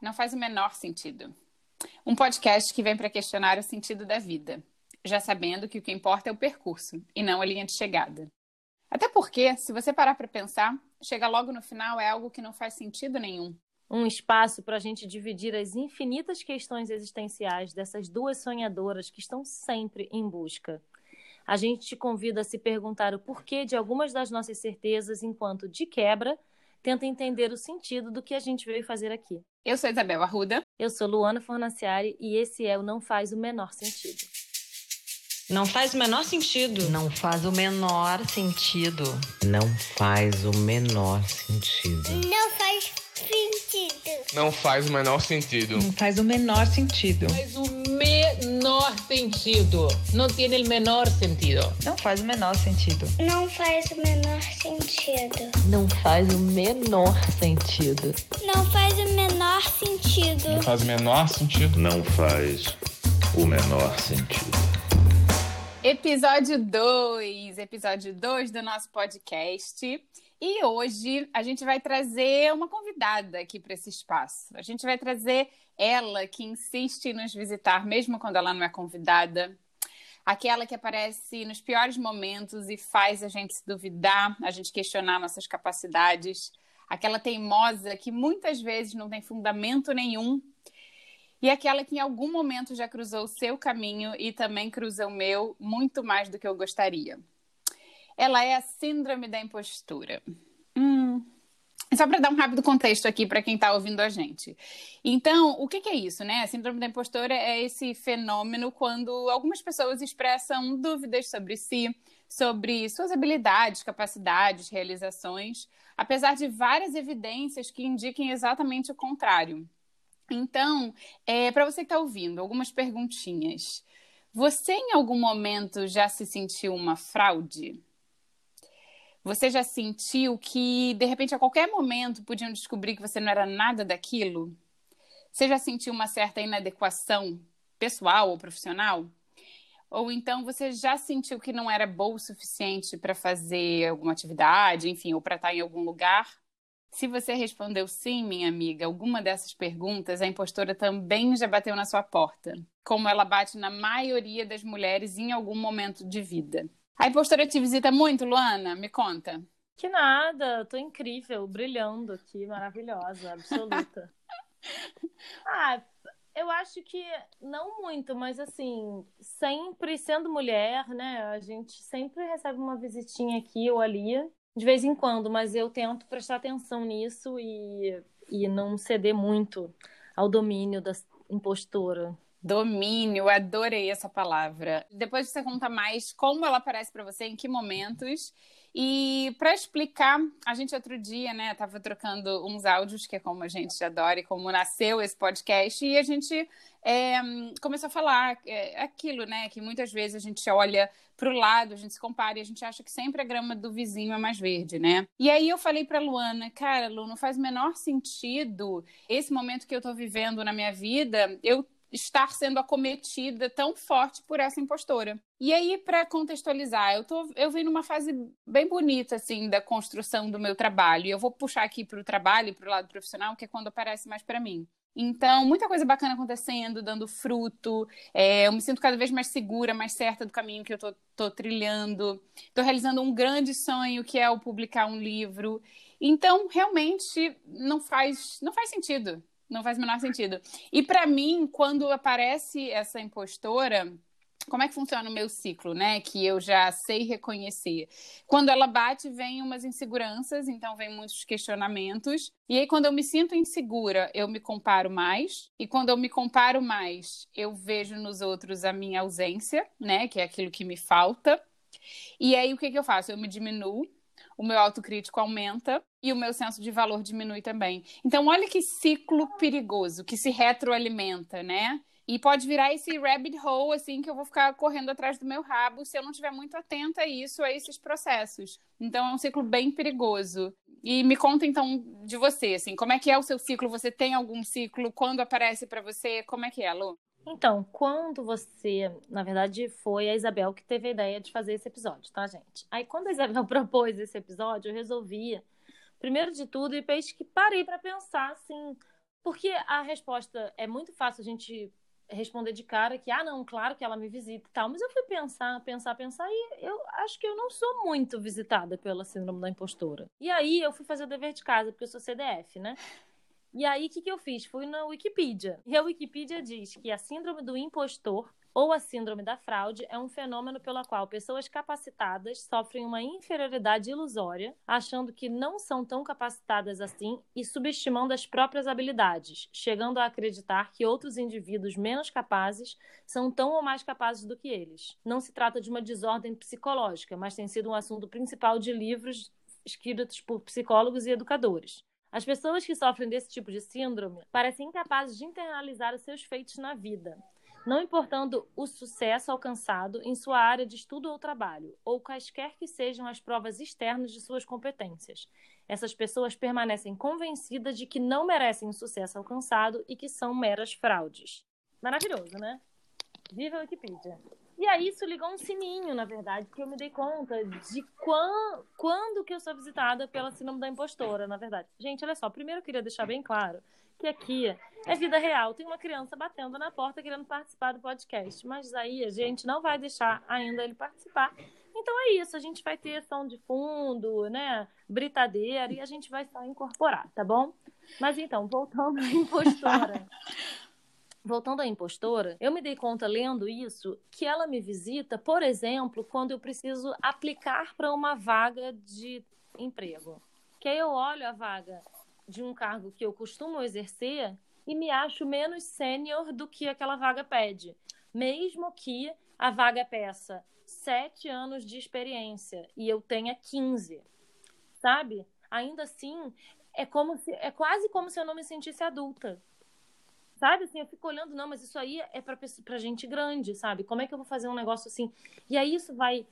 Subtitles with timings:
[0.00, 1.34] Não faz o menor sentido.
[2.06, 4.62] Um podcast que vem para questionar o sentido da vida,
[5.04, 8.26] já sabendo que o que importa é o percurso e não a linha de chegada.
[8.90, 12.52] Até porque, se você parar para pensar, chegar logo no final é algo que não
[12.52, 13.54] faz sentido nenhum.
[13.90, 19.44] Um espaço para a gente dividir as infinitas questões existenciais dessas duas sonhadoras que estão
[19.44, 20.82] sempre em busca.
[21.46, 25.68] A gente te convida a se perguntar o porquê de algumas das nossas certezas, enquanto,
[25.68, 26.38] de quebra,
[26.82, 29.40] tenta entender o sentido do que a gente veio fazer aqui.
[29.64, 30.62] Eu sou Isabel Arruda.
[30.78, 34.24] Eu sou Luana Fornaciari e esse é o Não Faz o Menor Sentido.
[35.50, 36.88] Não faz o menor sentido.
[36.90, 39.02] Não faz o menor sentido.
[39.44, 42.08] Não faz o menor sentido.
[42.28, 44.34] Não faz sentido.
[44.34, 45.76] Não faz o menor sentido.
[45.76, 47.26] Não faz o menor sentido.
[49.10, 49.88] Sentido.
[50.14, 51.74] Não tem o menor sentido.
[51.84, 53.08] Não faz o menor sentido.
[53.18, 55.50] Não faz o menor sentido.
[55.66, 58.14] Não faz o menor sentido.
[58.46, 60.48] Não faz o menor sentido.
[60.48, 61.78] Não faz o menor sentido.
[61.80, 62.76] Não faz
[63.34, 64.56] o menor sentido.
[65.82, 70.00] Episódio 2, episódio 2 do nosso podcast.
[70.40, 74.56] E hoje a gente vai trazer uma convidada aqui para esse espaço.
[74.56, 78.68] A gente vai trazer ela que insiste em nos visitar, mesmo quando ela não é
[78.68, 79.54] convidada.
[80.24, 85.18] Aquela que aparece nos piores momentos e faz a gente se duvidar, a gente questionar
[85.18, 86.52] nossas capacidades.
[86.88, 90.40] Aquela teimosa que muitas vezes não tem fundamento nenhum
[91.42, 95.10] e aquela que em algum momento já cruzou o seu caminho e também cruza o
[95.10, 97.18] meu muito mais do que eu gostaria.
[98.20, 100.22] Ela é a síndrome da impostura.
[100.76, 101.24] Hum.
[101.94, 104.54] Só para dar um rápido contexto aqui para quem está ouvindo a gente.
[105.02, 106.42] Então, o que, que, é isso, né?
[106.42, 111.96] A síndrome da impostora é esse fenômeno quando algumas pessoas expressam dúvidas sobre si,
[112.28, 119.66] sobre suas habilidades, capacidades, realizações, apesar de várias evidências que indiquem exatamente o contrário.
[120.30, 120.92] Então,
[121.26, 123.82] é, para você que está ouvindo, algumas perguntinhas.
[124.34, 127.82] Você em algum momento já se sentiu uma fraude?
[129.22, 133.44] Você já sentiu que, de repente, a qualquer momento podiam descobrir que você não era
[133.44, 134.56] nada daquilo?
[135.32, 137.40] Você já sentiu uma certa inadequação
[137.78, 139.06] pessoal ou profissional?
[139.90, 144.88] Ou então você já sentiu que não era boa o suficiente para fazer alguma atividade,
[144.88, 146.28] enfim, ou para estar em algum lugar?
[146.92, 151.84] Se você respondeu sim, minha amiga, alguma dessas perguntas, a impostora também já bateu na
[151.84, 152.54] sua porta,
[152.84, 156.68] como ela bate na maioria das mulheres em algum momento de vida.
[157.00, 158.74] A impostora te visita muito, Luana?
[158.74, 159.42] Me conta.
[159.74, 164.12] Que nada, tô incrível, brilhando aqui, maravilhosa, absoluta.
[165.46, 165.80] ah,
[166.34, 167.02] eu acho que
[167.40, 171.22] não muito, mas assim, sempre sendo mulher, né?
[171.22, 174.22] A gente sempre recebe uma visitinha aqui ou ali
[174.54, 179.74] de vez em quando, mas eu tento prestar atenção nisso e, e não ceder muito
[180.14, 180.92] ao domínio da
[181.30, 182.14] impostora.
[182.42, 184.86] Domínio, adorei essa palavra.
[184.90, 188.32] Depois você conta mais como ela aparece para você, em que momentos
[188.74, 193.42] e para explicar, a gente outro dia, né, tava trocando uns áudios, que é como
[193.42, 196.48] a gente adora e como nasceu esse podcast, e a gente
[196.84, 197.20] é,
[197.60, 201.74] começou a falar é, aquilo, né, que muitas vezes a gente olha para o lado,
[201.74, 204.18] a gente se compara e a gente acha que sempre a grama do vizinho é
[204.18, 205.06] mais verde, né?
[205.18, 209.66] E aí eu falei para Luana, cara, Lu, não faz o menor sentido esse momento
[209.66, 214.60] que eu tô vivendo na minha vida, eu estar sendo acometida tão forte por essa
[214.60, 215.18] impostora.
[215.40, 218.12] E aí, para contextualizar, eu, tô, eu venho numa fase
[218.46, 221.06] bem bonita, assim, da construção do meu trabalho.
[221.06, 223.68] E eu vou puxar aqui para o trabalho para o lado profissional, que é quando
[223.68, 224.66] aparece mais para mim.
[224.94, 227.88] Então, muita coisa bacana acontecendo, dando fruto.
[228.12, 230.94] É, eu me sinto cada vez mais segura, mais certa do caminho que eu tô,
[231.16, 232.22] tô trilhando.
[232.36, 235.62] Estou realizando um grande sonho, que é o publicar um livro.
[236.00, 240.40] Então, realmente, não faz, não faz sentido não faz o menor sentido.
[240.72, 243.92] E para mim, quando aparece essa impostora,
[244.48, 246.00] como é que funciona o meu ciclo, né?
[246.00, 247.88] Que eu já sei reconhecer.
[248.26, 252.32] Quando ela bate, vem umas inseguranças, então vem muitos questionamentos.
[252.48, 255.50] E aí, quando eu me sinto insegura, eu me comparo mais.
[255.58, 260.08] E quando eu me comparo mais, eu vejo nos outros a minha ausência, né?
[260.08, 261.40] Que é aquilo que me falta.
[262.18, 263.12] E aí, o que, que eu faço?
[263.12, 263.86] Eu me diminuo
[264.40, 267.84] o meu autocrítico aumenta e o meu senso de valor diminui também.
[268.02, 271.78] Então, olha que ciclo perigoso, que se retroalimenta, né?
[272.08, 275.42] E pode virar esse rabbit hole, assim, que eu vou ficar correndo atrás do meu
[275.42, 278.58] rabo se eu não estiver muito atenta a isso, a esses processos.
[278.80, 280.54] Então, é um ciclo bem perigoso.
[280.82, 283.68] E me conta, então, de você, assim, como é que é o seu ciclo?
[283.68, 284.90] Você tem algum ciclo?
[284.90, 286.22] Quando aparece para você?
[286.22, 286.98] Como é que é, Lu?
[287.26, 291.68] Então, quando você, na verdade, foi a Isabel que teve a ideia de fazer esse
[291.68, 292.66] episódio, tá, gente?
[292.70, 295.40] Aí, quando a Isabel propôs esse episódio, eu resolvi,
[295.98, 298.76] primeiro de tudo, e que parei para pensar, assim,
[299.24, 301.72] Porque a resposta é muito fácil a gente
[302.10, 304.68] responder de cara que, ah, não, claro que ela me visita e tal.
[304.68, 308.78] Mas eu fui pensar, pensar, pensar e eu acho que eu não sou muito visitada
[308.78, 310.06] pela síndrome da impostora.
[310.20, 312.74] E aí eu fui fazer o dever de casa, porque eu sou CDF, né?
[313.52, 314.44] E aí, o que, que eu fiz?
[314.44, 315.60] Fui na Wikipedia.
[315.66, 319.98] E a Wikipedia diz que a síndrome do impostor ou a síndrome da fraude é
[319.98, 326.02] um fenômeno pelo qual pessoas capacitadas sofrem uma inferioridade ilusória, achando que não são tão
[326.04, 332.76] capacitadas assim e subestimando as próprias habilidades, chegando a acreditar que outros indivíduos menos capazes
[333.06, 334.96] são tão ou mais capazes do que eles.
[335.04, 339.32] Não se trata de uma desordem psicológica, mas tem sido um assunto principal de livros
[339.64, 341.84] escritos por psicólogos e educadores.
[342.12, 346.56] As pessoas que sofrem desse tipo de síndrome parecem incapazes de internalizar os seus feitos
[346.56, 347.16] na vida,
[347.66, 352.66] não importando o sucesso alcançado em sua área de estudo ou trabalho, ou quaisquer que
[352.66, 355.28] sejam as provas externas de suas competências.
[355.68, 360.72] Essas pessoas permanecem convencidas de que não merecem o sucesso alcançado e que são meras
[360.72, 361.44] fraudes.
[361.82, 362.60] Maravilhoso, né?
[363.32, 364.18] Viva a Wikipedia!
[364.60, 368.66] E aí isso ligou um sininho, na verdade, que eu me dei conta de quando,
[368.76, 371.66] quando que eu sou visitada pela síndrome da impostora, na verdade.
[371.78, 373.62] Gente, olha só, primeiro eu queria deixar bem claro
[373.98, 374.54] que aqui
[374.84, 375.54] é vida real.
[375.54, 379.62] Tem uma criança batendo na porta querendo participar do podcast, mas aí a gente não
[379.62, 381.34] vai deixar ainda ele participar.
[381.74, 386.10] Então é isso, a gente vai ter som de fundo, né, britadeira e a gente
[386.10, 387.54] vai só incorporar, tá bom?
[387.98, 390.06] Mas então, voltando à impostora.
[391.22, 396.02] Voltando à impostora, eu me dei conta lendo isso que ela me visita, por exemplo,
[396.02, 399.22] quando eu preciso aplicar para uma vaga de
[399.58, 400.22] emprego.
[400.58, 401.82] Que aí eu olho a vaga
[402.26, 404.34] de um cargo que eu costumo exercer
[404.66, 407.76] e me acho menos sênior do que aquela vaga pede.
[408.14, 414.02] Mesmo que a vaga peça sete anos de experiência e eu tenha 15.
[414.74, 415.26] Sabe?
[415.50, 416.32] Ainda assim,
[416.72, 419.42] é como se é quase como se eu não me sentisse adulta.
[420.40, 422.34] Sabe, assim, eu fico olhando, não, mas isso aí é pra,
[422.64, 423.84] pra gente grande, sabe?
[423.84, 425.12] Como é que eu vou fazer um negócio assim?
[425.50, 426.26] E aí isso vai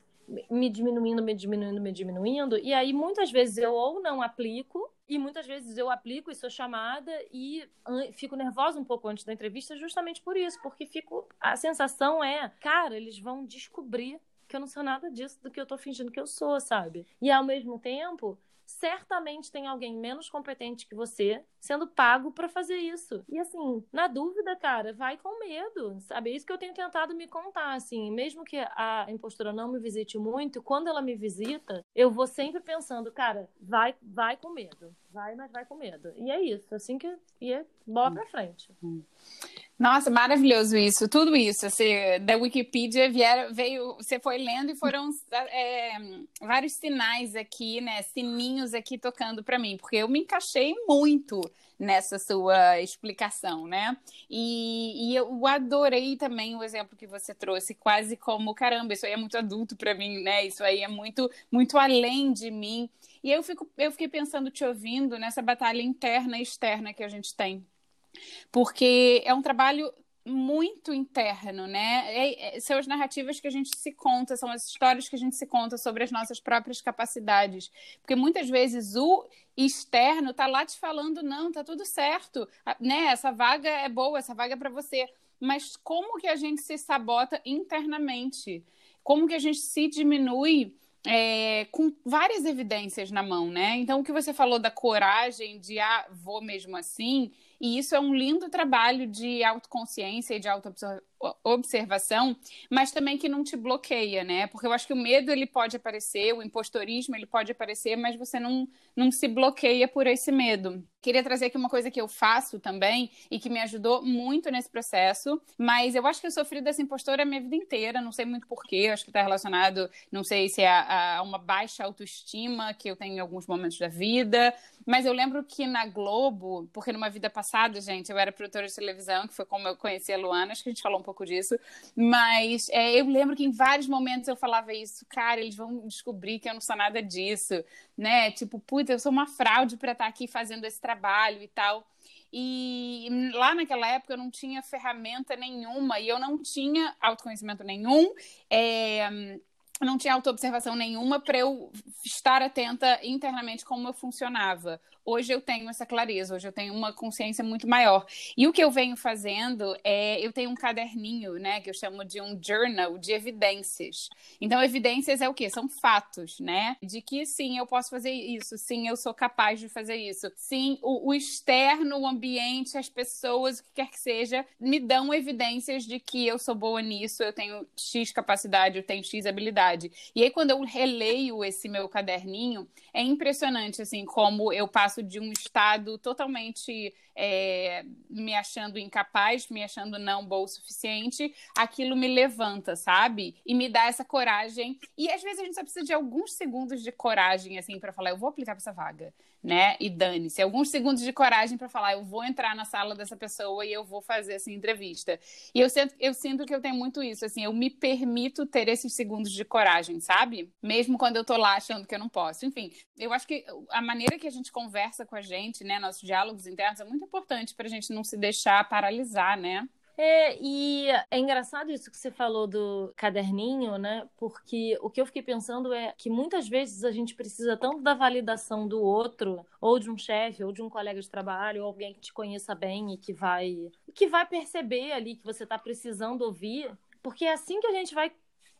[0.50, 2.58] me diminuindo, me diminuindo, me diminuindo.
[2.58, 6.49] E aí muitas vezes eu ou não aplico, e muitas vezes eu aplico e sou
[6.49, 7.69] chamada e
[8.14, 12.50] fico nervosa um pouco antes da entrevista justamente por isso, porque fico a sensação é,
[12.61, 14.19] cara, eles vão descobrir
[14.49, 17.06] que eu não sou nada disso do que eu tô fingindo que eu sou, sabe?
[17.20, 22.76] E ao mesmo tempo, certamente tem alguém menos competente que você sendo pago para fazer
[22.76, 23.24] isso.
[23.26, 26.30] E assim, na dúvida, cara, vai com medo, sabe?
[26.30, 29.78] É isso que eu tenho tentado me contar, assim, mesmo que a impostora não me
[29.78, 34.94] visite muito, quando ela me visita, eu vou sempre pensando, cara, vai, vai com medo.
[35.10, 36.12] Vai, mas vai com medo.
[36.16, 38.70] E é isso, assim que ia bola pra frente.
[38.82, 39.02] Hum.
[39.78, 41.64] Nossa, maravilhoso isso, tudo isso.
[41.66, 41.86] Assim,
[42.22, 45.92] da Wikipedia vieram, veio, você foi lendo e foram é,
[46.40, 48.02] vários sinais aqui, né?
[48.02, 51.40] Sininhos aqui tocando para mim, porque eu me encaixei muito
[51.78, 53.96] nessa sua explicação, né?
[54.28, 59.12] E, e, eu adorei também o exemplo que você trouxe, quase como caramba, isso aí
[59.12, 60.44] é muito adulto para mim, né?
[60.44, 62.90] Isso aí é muito, muito além de mim.
[63.22, 67.08] E eu, fico, eu fiquei pensando, te ouvindo, nessa batalha interna e externa que a
[67.08, 67.64] gente tem
[68.50, 69.92] porque é um trabalho
[70.28, 72.04] muito interno, né?
[72.06, 75.18] É, é, são as narrativas que a gente se conta, são as histórias que a
[75.18, 77.70] gente se conta sobre as nossas próprias capacidades.
[78.00, 79.26] Porque muitas vezes o
[79.56, 82.48] externo tá lá te falando, não, tá tudo certo,
[82.78, 83.06] né?
[83.06, 85.08] Essa vaga é boa, essa vaga é para você.
[85.40, 88.64] Mas como que a gente se sabota internamente?
[89.02, 93.76] Como que a gente se diminui é, com várias evidências na mão, né?
[93.76, 98.00] Então, o que você falou da coragem de, ah, vou mesmo assim, e isso é
[98.00, 101.04] um lindo trabalho de autoconsciência e de autoobservação,
[102.70, 104.46] mas também que não te bloqueia, né?
[104.46, 108.16] Porque eu acho que o medo ele pode aparecer, o impostorismo ele pode aparecer, mas
[108.16, 110.84] você não, não se bloqueia por esse medo.
[111.00, 114.68] Queria trazer aqui uma coisa que eu faço também e que me ajudou muito nesse
[114.68, 118.25] processo, mas eu acho que eu sofri dessa impostora a minha vida inteira, não sei
[118.25, 122.75] muito porquê, acho que está relacionado, não sei se é a, a uma baixa autoestima
[122.75, 124.52] que eu tenho em alguns momentos da vida,
[124.84, 128.75] mas eu lembro que na Globo, porque numa vida passada, gente, eu era produtora de
[128.75, 131.24] televisão, que foi como eu conheci a Luana, acho que a gente falou um pouco
[131.24, 131.58] disso,
[131.96, 136.38] mas é, eu lembro que em vários momentos eu falava isso, cara, eles vão descobrir
[136.38, 137.64] que eu não sou nada disso,
[137.96, 138.30] né?
[138.30, 141.86] Tipo, puta, eu sou uma fraude para estar tá aqui fazendo esse trabalho e tal.
[142.30, 148.12] E lá naquela época eu não tinha ferramenta nenhuma e eu não tinha autoconhecimento nenhum.
[148.50, 149.38] É,
[149.80, 151.70] não tinha autoobservação nenhuma para eu
[152.04, 154.80] estar atenta internamente como eu funcionava.
[155.11, 158.04] Hoje eu tenho essa clareza, hoje eu tenho uma consciência muito maior.
[158.37, 162.04] E o que eu venho fazendo é, eu tenho um caderninho, né, que eu chamo
[162.04, 164.11] de um journal de evidências.
[164.38, 165.49] Então, evidências é o quê?
[165.49, 166.76] São fatos, né?
[166.82, 170.30] De que sim, eu posso fazer isso, sim, eu sou capaz de fazer isso.
[170.37, 175.14] Sim, o, o externo, o ambiente, as pessoas, o que quer que seja, me dão
[175.14, 179.67] evidências de que eu sou boa nisso, eu tenho X capacidade, eu tenho X habilidade.
[180.14, 185.20] E aí, quando eu releio esse meu caderninho, é impressionante, assim, como eu passo de
[185.20, 192.06] um estado totalmente é, me achando incapaz, me achando não boa o suficiente, aquilo me
[192.06, 193.34] levanta, sabe?
[193.44, 194.78] E me dá essa coragem.
[194.96, 198.10] E às vezes a gente só precisa de alguns segundos de coragem, assim, para falar,
[198.10, 199.76] eu vou aplicar para essa vaga, né?
[199.80, 200.40] E dane-se.
[200.40, 203.84] Alguns segundos de coragem para falar, eu vou entrar na sala dessa pessoa e eu
[203.84, 205.18] vou fazer essa entrevista.
[205.52, 208.68] E eu sinto, eu sinto que eu tenho muito isso, assim, eu me permito ter
[208.68, 210.52] esses segundos de coragem, sabe?
[210.62, 212.46] Mesmo quando eu tô lá achando que eu não posso.
[212.46, 216.02] Enfim, eu acho que a maneira que a gente conversa com a gente, né, nossos
[216.02, 219.68] diálogos internos é muito importante para a gente não se deixar paralisar, né?
[220.00, 224.08] É, e é engraçado isso que você falou do caderninho, né?
[224.16, 227.94] Porque o que eu fiquei pensando é que muitas vezes a gente precisa tanto da
[227.94, 231.94] validação do outro, ou de um chefe, ou de um colega de trabalho, ou alguém
[231.94, 236.22] que te conheça bem e que vai, que vai perceber ali que você está precisando
[236.22, 236.70] ouvir,
[237.02, 238.12] porque é assim que a gente vai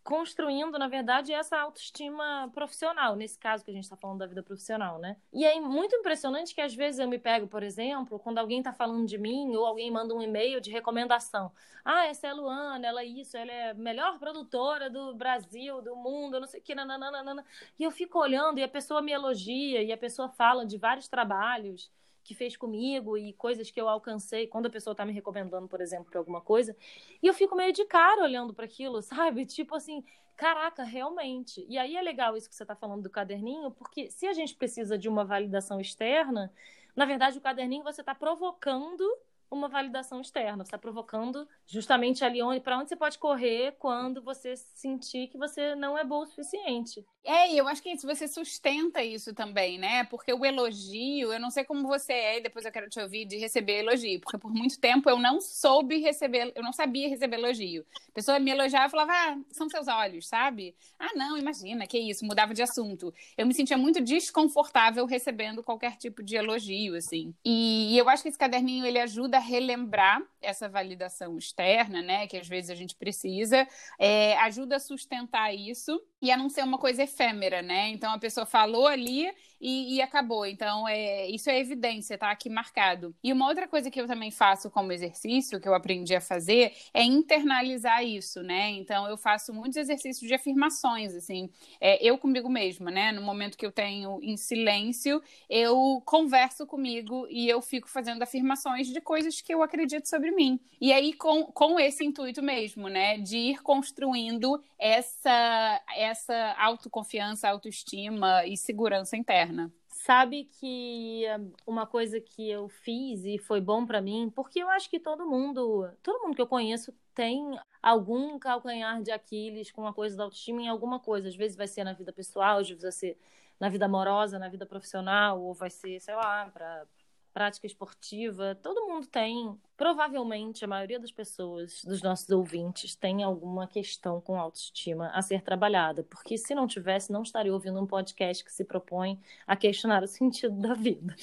[0.09, 4.43] construindo, na verdade, essa autoestima profissional, nesse caso que a gente está falando da vida
[4.43, 5.19] profissional, né?
[5.31, 8.73] E é muito impressionante que às vezes eu me pego, por exemplo, quando alguém está
[8.73, 11.53] falando de mim ou alguém manda um e-mail de recomendação.
[11.85, 15.83] Ah, essa é a Luana, ela é isso, ela é a melhor produtora do Brasil,
[15.83, 17.45] do mundo, não sei o que, nananana.
[17.79, 21.07] E eu fico olhando e a pessoa me elogia e a pessoa fala de vários
[21.07, 21.91] trabalhos
[22.29, 25.81] que fez comigo e coisas que eu alcancei quando a pessoa tá me recomendando, por
[25.81, 26.77] exemplo, para alguma coisa.
[27.23, 29.47] E eu fico meio de cara olhando para aquilo, sabe?
[29.47, 30.05] Tipo assim,
[30.37, 31.65] caraca, realmente.
[31.71, 34.55] E aí é legal isso que você tá falando do caderninho, porque se a gente
[34.55, 36.53] precisa de uma validação externa,
[36.95, 39.03] na verdade o caderninho você tá provocando
[39.51, 40.65] uma validação externa.
[40.65, 45.39] Você está provocando justamente ali onde, para onde você pode correr quando você sentir que
[45.39, 47.05] você não é bom o suficiente.
[47.25, 50.05] É, e eu acho que se você sustenta isso também, né?
[50.05, 53.27] Porque o elogio, eu não sei como você é, e depois eu quero te ouvir
[53.27, 57.37] de receber elogio, porque por muito tempo eu não soube receber, eu não sabia receber
[57.37, 57.85] elogio.
[58.09, 60.75] A pessoa me elogiava e falava, ah, são seus olhos, sabe?
[60.99, 63.13] Ah, não, imagina, que isso, mudava de assunto.
[63.37, 67.35] Eu me sentia muito desconfortável recebendo qualquer tipo de elogio, assim.
[67.45, 72.37] E, e eu acho que esse caderninho, ele ajuda relembrar essa validação externa, né, que
[72.37, 73.67] às vezes a gente precisa,
[73.99, 77.89] é, ajuda a sustentar isso e a não ser uma coisa efêmera, né?
[77.91, 79.29] Então a pessoa falou ali
[79.61, 80.47] e, e, acabou.
[80.47, 83.15] Então, é, isso é evidência, tá aqui marcado.
[83.23, 86.73] E uma outra coisa que eu também faço como exercício, que eu aprendi a fazer,
[86.95, 88.71] é internalizar isso, né?
[88.71, 93.13] Então, eu faço muitos exercícios de afirmações, assim, é, eu comigo mesma, né?
[93.13, 98.89] No momento que eu tenho em silêncio, eu converso comigo e eu fico fazendo afirmações
[98.89, 100.61] de coisas que eu acredito sobre mim.
[100.81, 103.19] E aí, com, com esse intuito mesmo, né?
[103.19, 109.73] De ir construindo essa, essa autoconfiança, autoestima e segurança interna.
[109.89, 114.71] Sabe que hum, uma coisa que eu fiz e foi bom para mim, porque eu
[114.71, 119.83] acho que todo mundo, todo mundo que eu conheço tem algum calcanhar de Aquiles com
[119.83, 121.29] uma coisa da autoestima em alguma coisa.
[121.29, 123.19] Às vezes vai ser na vida pessoal, às vezes vai ser
[123.59, 126.87] na vida amorosa, na vida profissional, ou vai ser, sei lá, para
[127.39, 129.57] prática esportiva, todo mundo tem.
[129.77, 135.41] Provavelmente a maioria das pessoas, dos nossos ouvintes, tem alguma questão com autoestima a ser
[135.41, 140.03] trabalhada, porque se não tivesse, não estaria ouvindo um podcast que se propõe a questionar
[140.03, 141.15] o sentido da vida.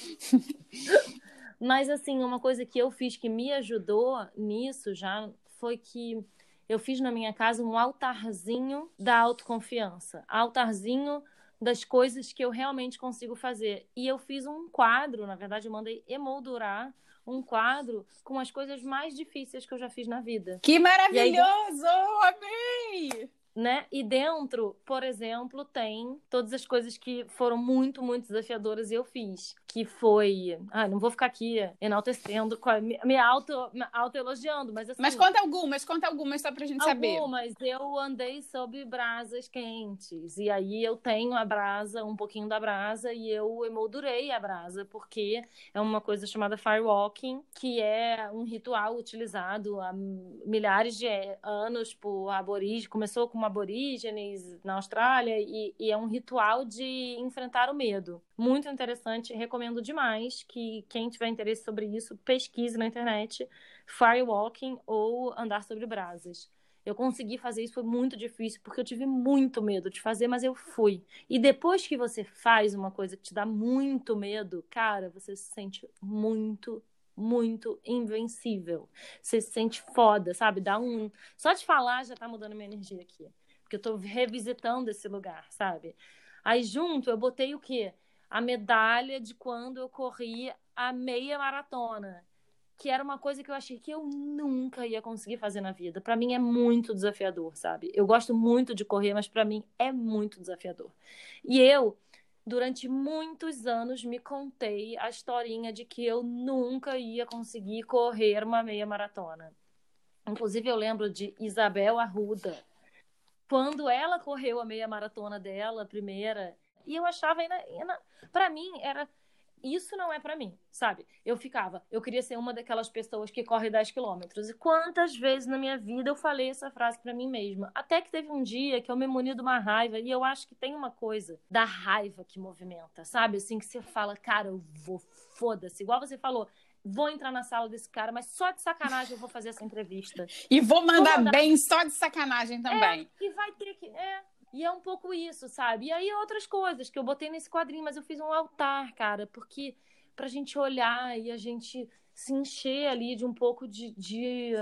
[1.60, 6.24] Mas assim, uma coisa que eu fiz que me ajudou nisso já foi que
[6.66, 10.24] eu fiz na minha casa um altarzinho da autoconfiança.
[10.26, 11.22] Altarzinho
[11.60, 13.88] das coisas que eu realmente consigo fazer.
[13.96, 16.94] E eu fiz um quadro, na verdade, eu mandei emoldurar
[17.26, 20.60] um quadro com as coisas mais difíceis que eu já fiz na vida.
[20.62, 21.86] Que maravilhoso!
[21.86, 23.10] Aí...
[23.10, 23.30] Amei!
[23.56, 23.86] né?
[23.90, 29.02] E dentro, por exemplo, tem todas as coisas que foram muito, muito desafiadoras e eu
[29.02, 29.56] fiz.
[29.66, 30.58] Que foi.
[30.70, 32.58] Ah, não vou ficar aqui enaltecendo,
[33.04, 33.52] me auto,
[33.92, 35.02] auto elogiando, mas assim.
[35.02, 37.16] Mas conta algumas, conta algumas só pra gente algumas, saber.
[37.16, 37.54] Algumas.
[37.60, 40.38] Eu andei sob brasas quentes.
[40.38, 44.84] E aí eu tenho a brasa, um pouquinho da brasa, e eu emoldurei a brasa,
[44.84, 45.42] porque
[45.74, 51.06] é uma coisa chamada firewalking, que é um ritual utilizado há milhares de
[51.42, 52.86] anos por aborígenes.
[52.86, 58.22] Começou com aborígenes na Austrália e, e, é um ritual de enfrentar o medo.
[58.38, 63.48] Muito interessante, recomendo demais que quem tiver interesse sobre isso pesquise na internet
[63.86, 66.50] firewalking ou andar sobre brasas.
[66.84, 70.44] Eu consegui fazer isso, foi muito difícil, porque eu tive muito medo de fazer, mas
[70.44, 71.02] eu fui.
[71.28, 75.50] E depois que você faz uma coisa que te dá muito medo, cara, você se
[75.52, 76.82] sente muito,
[77.16, 78.88] muito invencível.
[79.22, 80.60] Você se sente foda, sabe?
[80.60, 81.10] Dá um.
[81.36, 83.26] Só de falar já tá mudando minha energia aqui.
[83.62, 85.96] Porque eu tô revisitando esse lugar, sabe?
[86.44, 87.92] Aí junto eu botei o quê?
[88.28, 92.24] A medalha de quando eu corri a meia maratona
[92.78, 96.00] que era uma coisa que eu achei que eu nunca ia conseguir fazer na vida.
[96.00, 97.90] Para mim é muito desafiador, sabe?
[97.94, 100.90] Eu gosto muito de correr, mas para mim é muito desafiador.
[101.42, 101.96] E eu,
[102.46, 108.62] durante muitos anos, me contei a historinha de que eu nunca ia conseguir correr uma
[108.62, 109.52] meia maratona.
[110.28, 112.62] Inclusive, eu lembro de Isabel Arruda,
[113.48, 116.54] quando ela correu a meia maratona dela, a primeira,
[116.86, 117.40] e eu achava,
[118.32, 119.08] para mim, era
[119.62, 121.06] isso não é para mim, sabe?
[121.24, 124.48] Eu ficava, eu queria ser uma daquelas pessoas que corre 10 quilômetros.
[124.48, 127.70] E quantas vezes na minha vida eu falei essa frase para mim mesma?
[127.74, 130.46] Até que teve um dia que eu me muni de uma raiva, e eu acho
[130.46, 133.38] que tem uma coisa da raiva que movimenta, sabe?
[133.38, 134.98] Assim, que você fala, cara, eu vou,
[135.36, 135.82] foda-se.
[135.82, 136.48] Igual você falou,
[136.84, 140.26] vou entrar na sala desse cara, mas só de sacanagem eu vou fazer essa entrevista.
[140.48, 141.30] E vou mandar, vou mandar...
[141.32, 143.10] bem só de sacanagem também.
[143.20, 143.86] É, e vai ter que.
[143.86, 144.22] É,
[144.56, 145.86] e é um pouco isso, sabe?
[145.86, 149.26] E aí outras coisas que eu botei nesse quadrinho, mas eu fiz um altar, cara,
[149.26, 149.76] porque
[150.14, 154.54] pra gente olhar e a gente se encher ali de um pouco de, de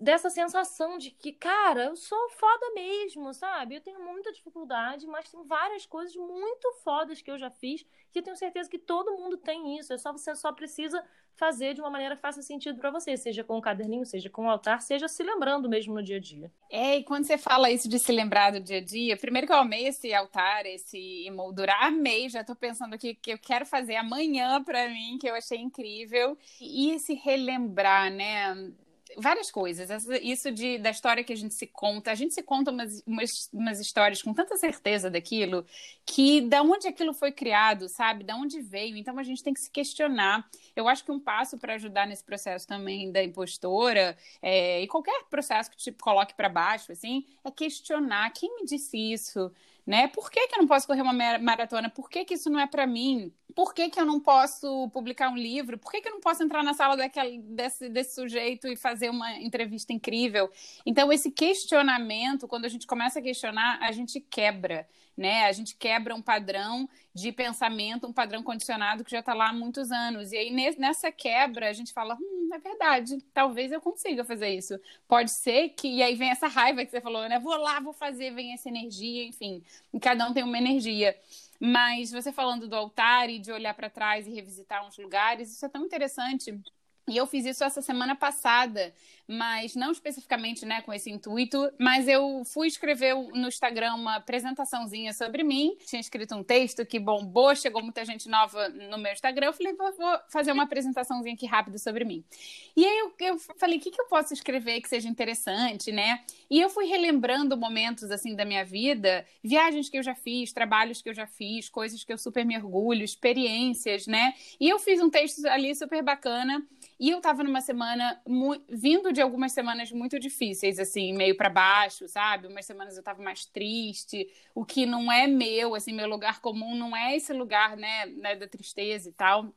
[0.00, 3.76] dessa sensação de que, cara, eu sou foda mesmo, sabe?
[3.76, 8.18] Eu tenho muita dificuldade, mas tem várias coisas muito fodas que eu já fiz, que
[8.18, 9.92] eu tenho certeza que todo mundo tem isso.
[9.92, 11.04] É só você só precisa
[11.36, 14.46] fazer de uma maneira que faça sentido para você, seja com o caderninho, seja com
[14.46, 16.50] o altar, seja se lembrando mesmo no dia a dia.
[16.70, 19.52] É, e quando você fala isso de se lembrar do dia a dia, primeiro que
[19.52, 23.96] eu amei esse altar, esse emoldurar, amei, já tô pensando aqui que eu quero fazer
[23.96, 28.72] amanhã para mim, que eu achei incrível, e esse relembrar, né?
[29.16, 30.06] Várias coisas.
[30.22, 32.10] Isso de, da história que a gente se conta.
[32.10, 35.64] A gente se conta umas, umas, umas, histórias com tanta certeza daquilo
[36.04, 38.24] que da onde aquilo foi criado, sabe?
[38.24, 38.96] Da onde veio.
[38.96, 40.48] Então a gente tem que se questionar.
[40.74, 45.24] Eu acho que um passo para ajudar nesse processo também da impostora é, e qualquer
[45.30, 49.52] processo que te coloque para baixo, assim, é questionar quem me disse isso
[49.86, 50.08] né?
[50.08, 51.90] Por que, que eu não posso correr uma maratona?
[51.90, 53.32] Por que, que isso não é para mim?
[53.54, 55.76] Por que, que eu não posso publicar um livro?
[55.76, 59.10] Por que, que eu não posso entrar na sala daquele, desse, desse sujeito e fazer
[59.10, 60.50] uma entrevista incrível?
[60.86, 65.44] Então, esse questionamento, quando a gente começa a questionar, a gente quebra, né?
[65.44, 69.52] A gente quebra um padrão de pensamento, um padrão condicionado que já está lá há
[69.52, 70.32] muitos anos.
[70.32, 74.78] E aí, nessa quebra, a gente fala: hum, é verdade, talvez eu consiga fazer isso.
[75.06, 75.88] Pode ser que.
[75.88, 77.38] E aí vem essa raiva que você falou, né?
[77.38, 79.62] Vou lá, vou fazer, vem essa energia, enfim.
[79.92, 81.16] E cada um tem uma energia.
[81.60, 85.64] Mas você falando do altar e de olhar para trás e revisitar uns lugares, isso
[85.64, 86.52] é tão interessante
[87.08, 88.94] e eu fiz isso essa semana passada,
[89.26, 95.12] mas não especificamente né, com esse intuito, mas eu fui escrever no Instagram uma apresentaçãozinha
[95.12, 95.76] sobre mim.
[95.84, 99.46] Tinha escrito um texto que bombou, chegou muita gente nova no meu Instagram.
[99.46, 102.24] Eu falei, vou, vou fazer uma apresentaçãozinha aqui rápida sobre mim.
[102.76, 106.24] E aí eu, eu falei, o que, que eu posso escrever que seja interessante, né?
[106.48, 111.02] E eu fui relembrando momentos assim da minha vida, viagens que eu já fiz, trabalhos
[111.02, 114.34] que eu já fiz, coisas que eu super me orgulho, experiências, né?
[114.60, 116.64] E eu fiz um texto ali super bacana
[117.02, 118.22] e eu tava numa semana,
[118.70, 122.46] vindo de algumas semanas muito difíceis, assim, meio para baixo, sabe?
[122.46, 126.76] Umas semanas eu tava mais triste, o que não é meu, assim, meu lugar comum
[126.76, 129.52] não é esse lugar, né, né da tristeza e tal.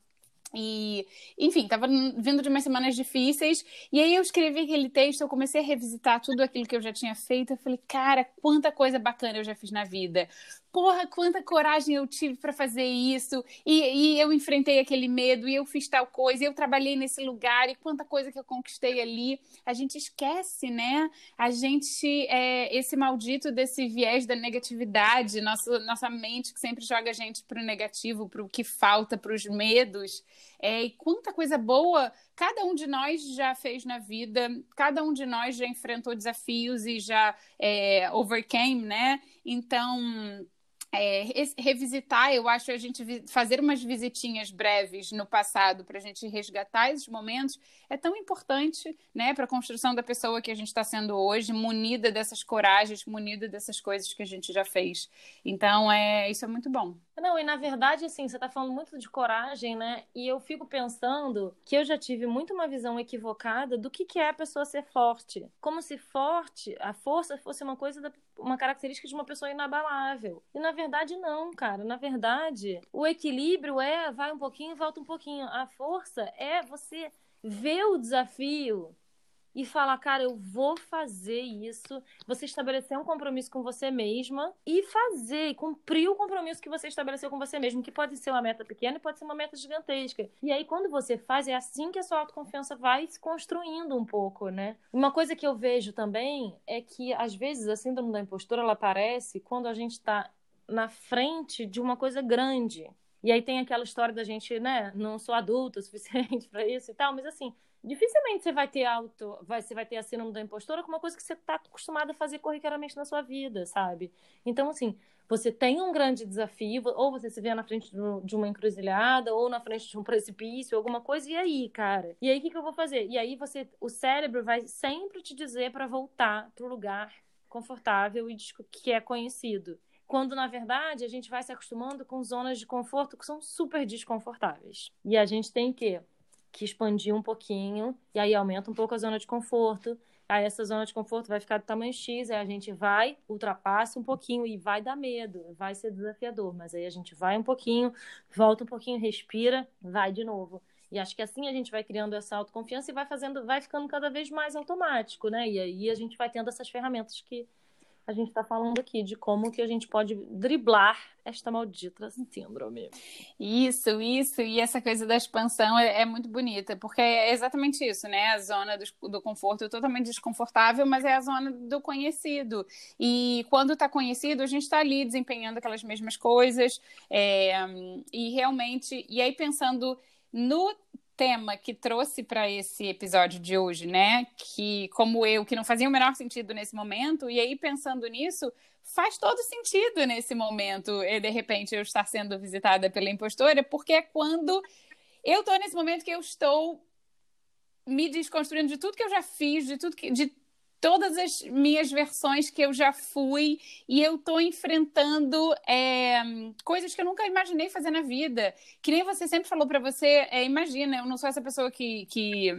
[0.55, 1.05] E,
[1.37, 1.85] enfim, tava
[2.17, 3.63] vindo de umas semanas difíceis.
[3.91, 6.91] E aí eu escrevi aquele texto, eu comecei a revisitar tudo aquilo que eu já
[6.91, 7.53] tinha feito.
[7.53, 10.27] Eu falei, cara, quanta coisa bacana eu já fiz na vida
[10.75, 15.55] porra, quanta coragem eu tive para fazer isso, e, e, eu enfrentei aquele medo, e
[15.55, 18.99] eu fiz tal coisa, e eu trabalhei nesse lugar, e quanta coisa que eu conquistei
[18.99, 19.39] ali.
[19.65, 21.09] A gente esquece, né?
[21.37, 27.11] A gente, é, esse maldito desse viés da negatividade, nossa, nossa mente que sempre joga
[27.11, 30.25] a gente para o negativo, para o que falta, para os medos.
[30.59, 35.13] É, e quanta coisa boa cada um de nós já fez na vida, cada um
[35.13, 39.21] de nós já enfrentou desafios e já é, overcame, né?
[39.45, 40.45] Então
[41.01, 41.23] é,
[41.57, 46.91] revisitar, eu acho a gente fazer umas visitinhas breves no passado para a gente resgatar
[46.91, 50.83] esses momentos é tão importante, né, para a construção da pessoa que a gente está
[50.83, 55.09] sendo hoje, munida dessas coragens, munida dessas coisas que a gente já fez.
[55.43, 56.95] Então, é, isso é muito bom.
[57.17, 60.03] Não, e na verdade, assim, você está falando muito de coragem, né?
[60.13, 64.19] E eu fico pensando que eu já tive muito uma visão equivocada do que, que
[64.19, 65.49] é a pessoa ser forte.
[65.61, 70.43] Como se forte, a força fosse uma coisa, da, uma característica de uma pessoa inabalável.
[70.53, 71.83] E na verdade, não, cara.
[71.85, 75.45] Na verdade, o equilíbrio é vai um pouquinho volta um pouquinho.
[75.47, 78.95] A força é você ver o desafio
[79.55, 82.03] e falar, cara, eu vou fazer isso.
[82.27, 87.29] Você estabelecer um compromisso com você mesma e fazer, cumprir o compromisso que você estabeleceu
[87.29, 90.29] com você mesmo, que pode ser uma meta pequena e pode ser uma meta gigantesca.
[90.43, 94.03] E aí, quando você faz, é assim que a sua autoconfiança vai se construindo um
[94.03, 94.75] pouco, né?
[94.91, 98.73] Uma coisa que eu vejo também é que, às vezes, a síndrome da impostura, ela
[98.73, 100.29] aparece quando a gente tá
[100.67, 102.89] na frente de uma coisa grande.
[103.23, 106.91] E aí tem aquela história da gente, né, não sou adulta o suficiente para isso
[106.91, 107.51] e tal, mas assim,
[107.85, 110.99] dificilmente você vai ter auto, vai, você vai ter a síndrome da impostora com uma
[110.99, 114.11] coisa que você está acostumado a fazer corriqueiramente na sua vida, sabe?
[114.45, 117.91] Então, assim, você tem um grande desafio, ou você se vê na frente
[118.23, 122.15] de uma encruzilhada, ou na frente de um precipício, alguma coisa, e aí, cara?
[122.21, 123.07] E aí, o que, que eu vou fazer?
[123.07, 127.13] E aí, você, o cérebro vai sempre te dizer para voltar pro lugar
[127.49, 128.35] confortável e
[128.71, 129.79] que é conhecido.
[130.05, 133.85] Quando, na verdade, a gente vai se acostumando com zonas de conforto que são super
[133.85, 134.91] desconfortáveis.
[135.03, 135.99] E a gente tem que
[136.55, 139.99] que expandir um pouquinho, e aí aumenta um pouco a zona de conforto.
[140.27, 143.99] Aí essa zona de conforto vai ficar do tamanho X, aí a gente vai, ultrapassa
[143.99, 147.43] um pouquinho e vai dar medo, vai ser desafiador, mas aí a gente vai um
[147.43, 147.93] pouquinho,
[148.33, 150.61] volta um pouquinho, respira, vai de novo.
[150.89, 153.87] E acho que assim a gente vai criando essa autoconfiança e vai fazendo, vai ficando
[153.89, 155.47] cada vez mais automático, né?
[155.49, 157.45] E aí a gente vai tendo essas ferramentas que
[158.07, 162.91] a gente está falando aqui de como que a gente pode driblar esta maldita síndrome.
[163.39, 168.07] Isso, isso, e essa coisa da expansão é, é muito bonita, porque é exatamente isso,
[168.07, 168.27] né?
[168.27, 172.65] A zona do, do, conforto totalmente desconfortável, mas é a zona do conhecido.
[172.99, 177.53] E quando está conhecido, a gente está ali desempenhando aquelas mesmas coisas, é,
[178.13, 179.97] e realmente, e aí pensando
[180.31, 180.75] no
[181.15, 184.27] tema que trouxe para esse episódio de hoje, né?
[184.37, 188.51] Que, como eu, que não fazia o menor sentido nesse momento, e aí pensando nisso,
[188.83, 193.93] faz todo sentido nesse momento, e de repente eu estar sendo visitada pela impostora, porque
[193.93, 194.61] é quando
[195.23, 196.85] eu estou nesse momento que eu estou
[197.87, 200.11] me desconstruindo de tudo que eu já fiz, de tudo que.
[200.11, 200.31] De
[200.85, 206.21] todas as minhas versões que eu já fui e eu tô enfrentando é,
[206.63, 208.53] coisas que eu nunca imaginei fazer na vida.
[208.83, 212.05] Que nem você sempre falou para você, é, imagina, eu não sou essa pessoa que,
[212.05, 212.51] que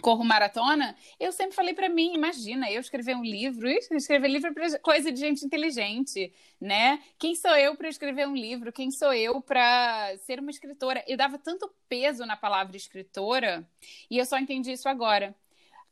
[0.00, 4.78] corro maratona, eu sempre falei para mim, imagina, eu escrever um livro, escrever livro é
[4.78, 7.02] coisa de gente inteligente, né?
[7.18, 8.72] Quem sou eu para escrever um livro?
[8.72, 11.02] Quem sou eu para ser uma escritora?
[11.08, 13.68] Eu dava tanto peso na palavra escritora
[14.08, 15.34] e eu só entendi isso agora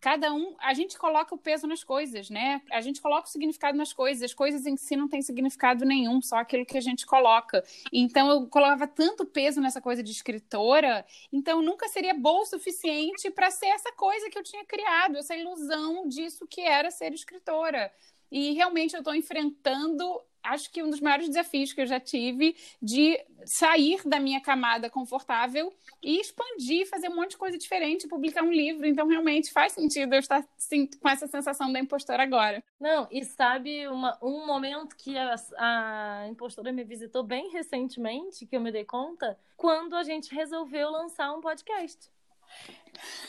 [0.05, 2.61] cada um, a gente coloca o peso nas coisas, né?
[2.71, 6.21] A gente coloca o significado nas coisas, as coisas em si não têm significado nenhum,
[6.21, 7.65] só aquilo que a gente coloca.
[7.91, 13.31] Então eu colocava tanto peso nessa coisa de escritora, então nunca seria boa o suficiente
[13.31, 17.91] para ser essa coisa que eu tinha criado, essa ilusão disso que era ser escritora.
[18.31, 22.57] E realmente eu estou enfrentando acho que um dos maiores desafios que eu já tive
[22.81, 28.43] de sair da minha camada confortável e expandir, fazer um monte de coisa diferente, publicar
[28.43, 28.87] um livro.
[28.87, 32.63] Então, realmente faz sentido eu estar sim, com essa sensação da impostora agora.
[32.81, 38.57] Não, e sabe uma, um momento que a, a impostora me visitou bem recentemente, que
[38.57, 42.11] eu me dei conta, quando a gente resolveu lançar um podcast.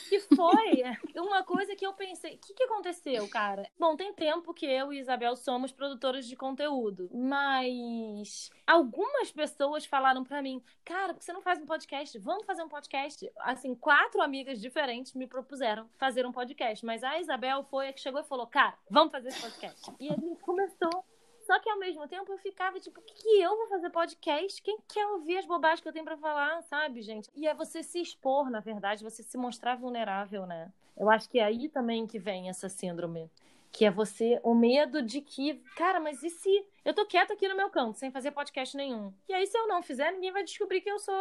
[0.10, 0.84] Que foi
[1.16, 2.36] uma coisa que eu pensei.
[2.36, 3.68] O que, que aconteceu, cara?
[3.78, 10.24] Bom, tem tempo que eu e Isabel somos produtoras de conteúdo, mas algumas pessoas falaram
[10.24, 12.18] para mim, cara, você não faz um podcast?
[12.20, 13.30] Vamos fazer um podcast.
[13.40, 18.02] Assim, quatro amigas diferentes me propuseram fazer um podcast, mas a Isabel foi a que
[18.02, 19.92] chegou e falou, cara, vamos fazer esse podcast.
[20.00, 21.04] E a gente começou
[21.46, 24.62] só que ao mesmo tempo eu ficava tipo, que, que eu vou fazer podcast?
[24.64, 27.30] Quem quer ouvir as bobagens que eu tenho para falar, sabe, gente?
[27.36, 30.74] E é você se expor, na verdade, você se mostrar vulnerável, né?
[30.98, 33.30] Eu acho que é aí também que vem essa síndrome.
[33.72, 37.48] Que é você, o medo de que, cara, mas e se eu tô quieta aqui
[37.48, 39.14] no meu canto, sem fazer podcast nenhum?
[39.30, 41.14] E aí, se eu não fizer, ninguém vai descobrir que eu sou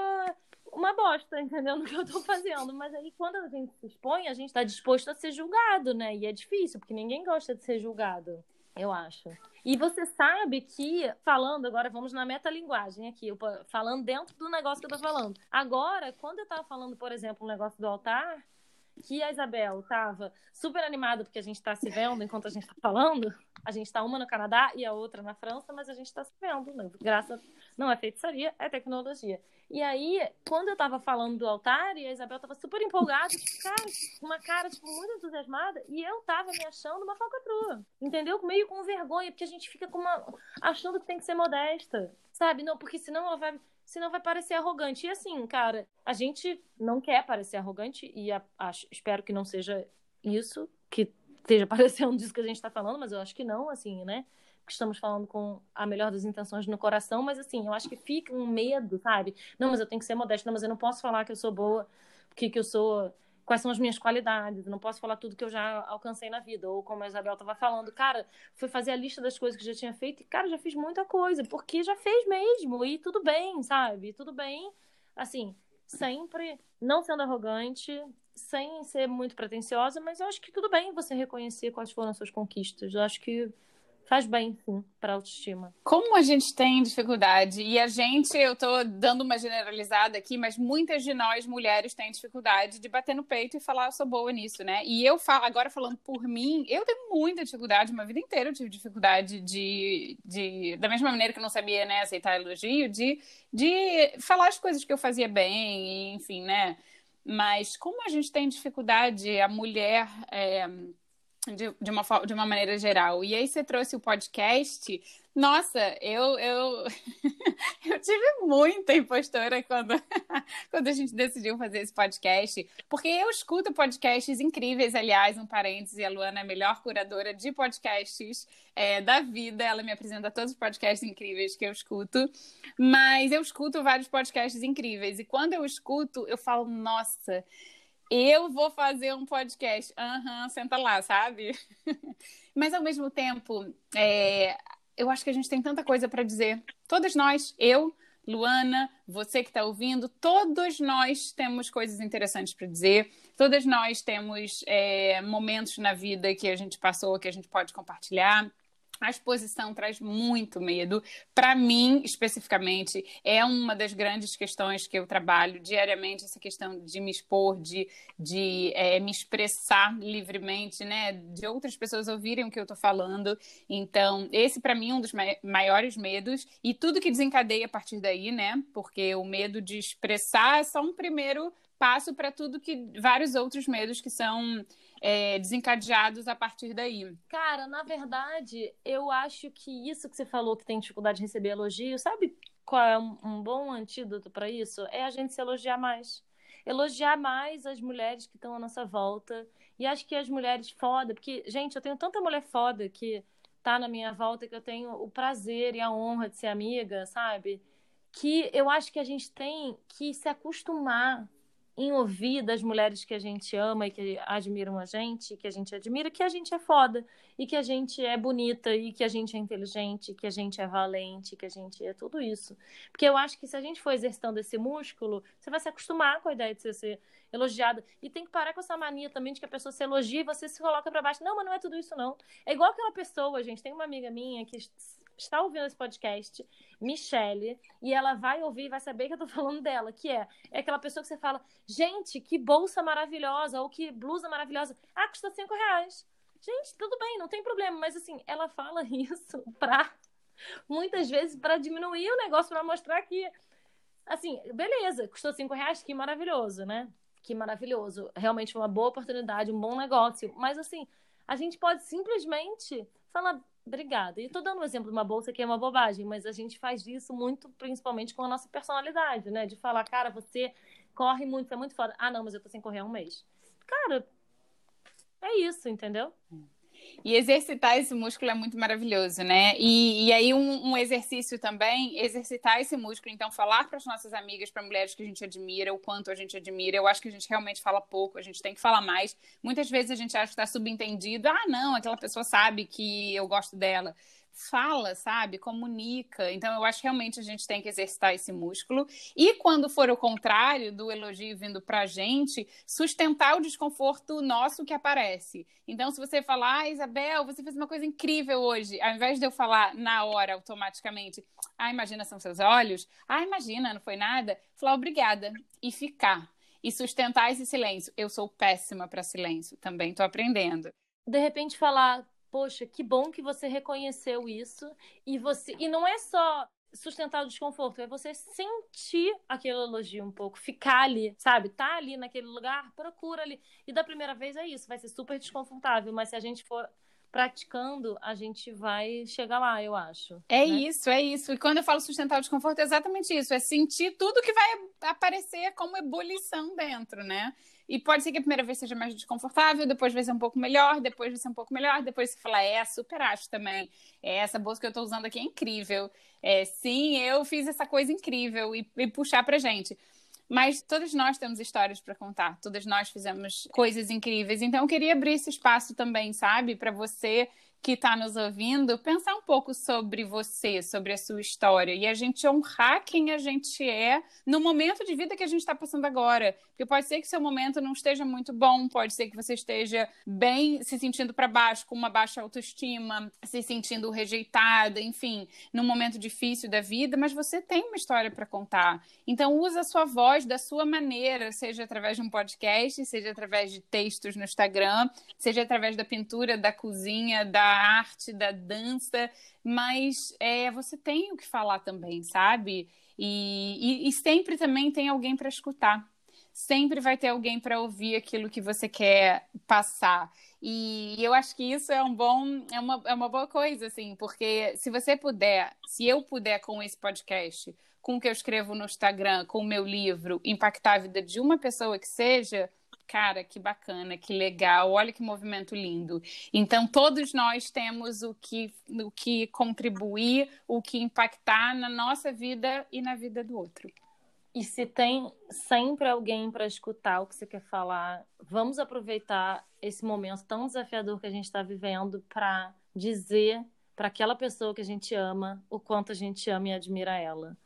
[0.72, 1.76] uma bosta, entendeu?
[1.76, 2.72] No que eu tô fazendo.
[2.72, 6.16] Mas aí, quando a gente se expõe, a gente tá disposto a ser julgado, né?
[6.16, 8.42] E é difícil, porque ninguém gosta de ser julgado,
[8.76, 9.30] eu acho.
[9.64, 13.28] E você sabe que, falando, agora vamos na metalinguagem aqui,
[13.66, 15.38] falando dentro do negócio que eu tô falando.
[15.50, 18.44] Agora, quando eu tava falando, por exemplo, o negócio do altar,
[19.02, 22.66] que a Isabel tava super animada porque a gente tá se vendo enquanto a gente
[22.66, 23.33] tá falando.
[23.64, 26.22] A gente tá uma no Canadá e a outra na França, mas a gente tá
[26.22, 26.90] se vendo, né?
[27.00, 27.40] Graças
[27.76, 29.40] não é feitiçaria, é tecnologia.
[29.70, 33.85] E aí, quando eu tava falando do altar, e a Isabel tava super empolgada, cara,
[34.22, 38.40] uma cara, tipo, muito entusiasmada, e eu tava me achando uma falcatrua, entendeu?
[38.42, 40.24] Meio com vergonha, porque a gente fica com uma...
[40.61, 42.62] achando que tem que ser modesta, sabe?
[42.62, 43.59] Não, porque senão ela vai...
[43.84, 45.06] Senão vai parecer arrogante.
[45.06, 49.44] E assim, cara, a gente não quer parecer arrogante, e a, acho, espero que não
[49.44, 49.86] seja
[50.22, 53.68] isso, que esteja parecendo disso que a gente tá falando, mas eu acho que não,
[53.68, 54.24] assim, né?
[54.66, 57.96] que estamos falando com a melhor das intenções no coração, mas assim, eu acho que
[57.96, 59.34] fica um medo, sabe?
[59.58, 61.36] Não, mas eu tenho que ser modesta, não, mas eu não posso falar que eu
[61.36, 61.86] sou boa,
[62.28, 63.14] porque que eu sou
[63.44, 64.66] quais são as minhas qualidades.
[64.66, 66.70] Não posso falar tudo que eu já alcancei na vida.
[66.70, 69.74] Ou como a Isabel estava falando, cara, fui fazer a lista das coisas que já
[69.74, 72.85] tinha feito e, cara, já fiz muita coisa, porque já fez mesmo.
[72.85, 74.12] E tudo bem, sabe?
[74.12, 74.72] Tudo bem.
[75.14, 75.54] Assim,
[75.87, 78.02] sempre não sendo arrogante,
[78.35, 82.16] sem ser muito pretensiosa, mas eu acho que tudo bem você reconhecer quais foram as
[82.16, 82.94] suas conquistas.
[82.94, 83.52] Eu acho que
[84.06, 85.74] faz bem, sim, para autoestima.
[85.82, 90.58] Como a gente tem dificuldade, e a gente, eu tô dando uma generalizada aqui, mas
[90.58, 94.32] muitas de nós mulheres têm dificuldade de bater no peito e falar, eu sou boa
[94.32, 94.82] nisso, né?
[94.84, 98.54] E eu falo, agora falando por mim, eu tenho muita dificuldade, uma vida inteira eu
[98.54, 103.20] tive dificuldade de, de da mesma maneira que eu não sabia, né, aceitar elogio, de,
[103.52, 106.76] de falar as coisas que eu fazia bem, enfim, né?
[107.24, 110.08] Mas como a gente tem dificuldade, a mulher.
[110.30, 110.68] É,
[111.52, 113.22] de, de, uma, de uma maneira geral.
[113.24, 115.02] E aí você trouxe o podcast.
[115.35, 116.87] Nossa, eu eu,
[117.85, 119.94] eu tive muita impostora quando,
[120.70, 126.04] quando a gente decidiu fazer esse podcast, porque eu escuto podcasts incríveis, aliás, um parêntese,
[126.04, 130.52] a Luana é a melhor curadora de podcasts é, da vida, ela me apresenta todos
[130.52, 132.30] os podcasts incríveis que eu escuto,
[132.78, 137.44] mas eu escuto vários podcasts incríveis, e quando eu escuto, eu falo, nossa,
[138.10, 139.92] eu vou fazer um podcast.
[139.96, 141.52] Aham, uhum, senta lá, sabe?
[142.54, 144.56] Mas ao mesmo tempo, é,
[144.96, 146.62] eu acho que a gente tem tanta coisa para dizer.
[146.86, 147.94] Todas nós, eu,
[148.26, 153.10] Luana, você que está ouvindo, todos nós temos coisas interessantes para dizer.
[153.36, 157.72] Todas nós temos é, momentos na vida que a gente passou que a gente pode
[157.72, 158.50] compartilhar.
[159.00, 161.02] A exposição traz muito medo.
[161.35, 167.00] Para mim, especificamente, é uma das grandes questões que eu trabalho diariamente, essa questão de
[167.00, 171.12] me expor, de, de é, me expressar livremente, né?
[171.12, 173.37] De outras pessoas ouvirem o que eu estou falando.
[173.68, 176.46] Então, esse, para mim, é um dos maiores medos.
[176.62, 178.62] E tudo que desencadeia a partir daí, né?
[178.72, 183.66] Porque o medo de expressar é só um primeiro passo para tudo que vários outros
[183.66, 184.64] medos que são
[185.06, 187.14] é, desencadeados a partir daí.
[187.28, 191.50] Cara, na verdade, eu acho que isso que você falou que tem dificuldade de receber
[191.50, 194.80] elogio, sabe qual é um, bom antídoto para isso?
[194.90, 196.24] É a gente se elogiar mais.
[196.64, 199.46] Elogiar mais as mulheres que estão à nossa volta.
[199.78, 203.22] E acho que as mulheres foda, porque, gente, eu tenho tanta mulher foda que
[203.62, 207.04] tá na minha volta que eu tenho o prazer e a honra de ser amiga,
[207.04, 207.60] sabe?
[208.10, 211.28] Que eu acho que a gente tem que se acostumar
[211.76, 215.50] em ouvir das mulheres que a gente ama e que admiram a gente, que a
[215.50, 217.04] gente admira, que a gente é foda,
[217.37, 220.60] e que a gente é bonita, e que a gente é inteligente, que a gente
[220.60, 222.56] é valente, que a gente é tudo isso.
[222.92, 226.20] Porque eu acho que se a gente for exercitando esse músculo, você vai se acostumar
[226.20, 227.00] com a ideia de você ser
[227.32, 227.84] elogiada.
[228.00, 230.24] E tem que parar com essa mania também de que a pessoa se elogia e
[230.24, 231.24] você se coloca para baixo.
[231.24, 232.16] Não, mas não é tudo isso, não.
[232.46, 233.62] É igual aquela pessoa, gente.
[233.62, 234.56] Tem uma amiga minha que
[235.16, 236.46] está ouvindo esse podcast,
[236.81, 240.27] Michelle, e ela vai ouvir e vai saber que eu tô falando dela, que é,
[240.50, 244.77] é aquela pessoa que você fala, gente, que bolsa maravilhosa, ou que blusa maravilhosa.
[244.94, 246.07] Ah, custa cinco reais.
[246.40, 249.90] Gente, tudo bem, não tem problema, mas assim, ela fala isso pra,
[250.68, 253.31] muitas vezes, para diminuir o negócio, para mostrar que,
[254.07, 256.88] assim, beleza, custou cinco reais, que maravilhoso, né?
[257.22, 258.11] Que maravilhoso.
[258.14, 260.35] Realmente uma boa oportunidade, um bom negócio.
[260.37, 260.87] Mas, assim,
[261.27, 264.20] a gente pode simplesmente falar, Obrigada.
[264.20, 266.59] E estou dando um exemplo de uma bolsa que é uma bobagem, mas a gente
[266.59, 269.46] faz isso muito, principalmente com a nossa personalidade, né?
[269.46, 270.55] De falar, cara, você
[270.94, 271.94] corre muito, é muito foda.
[271.98, 273.24] Ah, não, mas eu tô sem correr há um mês.
[273.66, 274.07] Cara,
[275.22, 276.12] é isso, entendeu?
[277.04, 279.54] E exercitar esse músculo é muito maravilhoso, né?
[279.58, 284.12] E, e aí, um, um, exercício também, exercitar esse músculo, então, falar para as nossas
[284.14, 286.76] amigas, para mulheres que a gente admira, o quanto a gente admira.
[286.76, 289.16] Eu acho que a gente realmente fala pouco, a gente tem que falar mais.
[289.42, 291.28] Muitas vezes a gente acha que está subentendido.
[291.28, 293.94] Ah, não, aquela pessoa sabe que eu gosto dela
[294.34, 295.38] fala, sabe?
[295.38, 296.30] Comunica.
[296.32, 298.86] Então, eu acho que realmente a gente tem que exercitar esse músculo.
[299.16, 304.74] E quando for o contrário do elogio vindo pra gente, sustentar o desconforto nosso que
[304.74, 305.46] aparece.
[305.66, 309.24] Então, se você falar, ah, Isabel, você fez uma coisa incrível hoje, ao invés de
[309.24, 311.24] eu falar na hora, automaticamente,
[311.56, 316.28] ah, imagina, são seus olhos, ah, imagina, não foi nada, falar obrigada e ficar.
[316.62, 317.92] E sustentar esse silêncio.
[317.94, 320.70] Eu sou péssima para silêncio, também estou aprendendo.
[321.06, 324.68] De repente, falar, poxa, que bom que você reconheceu isso
[325.06, 330.10] e você e não é só sustentar o desconforto, é você sentir aquele elogio um
[330.10, 331.48] pouco, ficar ali, sabe?
[331.50, 333.40] Tá ali naquele lugar, procura ali.
[333.64, 336.68] E da primeira vez é isso, vai ser super desconfortável, mas se a gente for
[337.14, 340.20] praticando, a gente vai chegar lá, eu acho.
[340.29, 340.46] É né?
[340.46, 341.33] isso, é isso.
[341.33, 343.33] E quando eu falo sustentar o desconforto, é exatamente isso.
[343.33, 344.48] É sentir tudo que vai
[344.81, 347.33] aparecer como ebulição dentro, né?
[347.68, 350.40] E pode ser que a primeira vez seja mais desconfortável, depois vai ser um pouco
[350.40, 353.70] melhor, depois vai ser um pouco melhor, depois você fala, é, super acho também.
[354.03, 355.88] É, essa bolsa que eu estou usando aqui é incrível.
[356.20, 359.79] É, sim, eu fiz essa coisa incrível e, e puxar pra gente.
[360.28, 364.42] Mas todos nós temos histórias para contar, todas nós fizemos coisas incríveis.
[364.42, 367.28] Então eu queria abrir esse espaço também, sabe, para você
[367.64, 371.94] que está nos ouvindo, pensar um pouco sobre você, sobre a sua história e a
[371.94, 375.87] gente honrar quem a gente é no momento de vida que a gente está passando
[375.87, 376.37] agora.
[376.50, 379.88] Porque pode ser que seu momento não esteja muito bom, pode ser que você esteja
[380.07, 385.98] bem se sentindo para baixo, com uma baixa autoestima, se sentindo rejeitada, enfim, num momento
[385.98, 388.85] difícil da vida, mas você tem uma história para contar.
[389.07, 393.50] Então usa a sua voz da sua maneira, seja através de um podcast, seja através
[393.50, 399.10] de textos no Instagram, seja através da pintura, da cozinha, da arte, da dança,
[399.42, 402.68] mas é, você tem o que falar também, sabe?
[402.98, 405.88] E, e, e sempre também tem alguém para escutar.
[406.32, 410.10] Sempre vai ter alguém para ouvir aquilo que você quer passar.
[410.42, 413.94] E eu acho que isso é um bom, é uma, é uma boa coisa, assim,
[413.96, 418.54] porque se você puder, se eu puder com esse podcast, com o que eu escrevo
[418.54, 422.50] no Instagram, com o meu livro, impactar a vida de uma pessoa que seja,
[422.86, 426.02] Cara, que bacana, que legal, olha que movimento lindo.
[426.32, 432.66] Então, todos nós temos o que, o que contribuir, o que impactar na nossa vida
[432.70, 433.70] e na vida do outro.
[434.34, 439.84] E se tem sempre alguém para escutar o que você quer falar, vamos aproveitar esse
[439.84, 443.44] momento tão desafiador que a gente está vivendo para dizer
[443.76, 447.36] para aquela pessoa que a gente ama o quanto a gente ama e admira ela.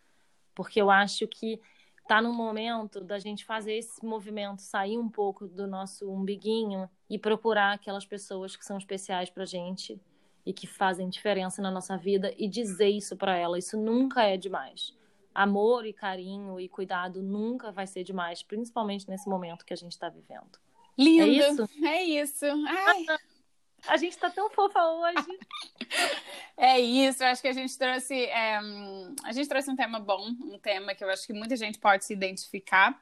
[0.54, 1.60] Porque eu acho que
[2.08, 7.18] tá no momento da gente fazer esse movimento, sair um pouco do nosso umbiguinho e
[7.18, 10.00] procurar aquelas pessoas que são especiais pra gente
[10.44, 13.58] e que fazem diferença na nossa vida e dizer isso para ela.
[13.58, 14.96] Isso nunca é demais.
[15.34, 19.92] Amor e carinho e cuidado nunca vai ser demais, principalmente nesse momento que a gente
[19.92, 20.58] está vivendo.
[20.96, 21.22] Lindo.
[21.22, 21.68] É isso.
[21.84, 22.46] É isso.
[22.66, 23.04] Ai.
[23.86, 25.38] A gente está tão fofa hoje.
[26.60, 28.58] É isso, eu acho que a gente trouxe é,
[29.22, 32.04] a gente trouxe um tema bom, um tema que eu acho que muita gente pode
[32.04, 33.00] se identificar.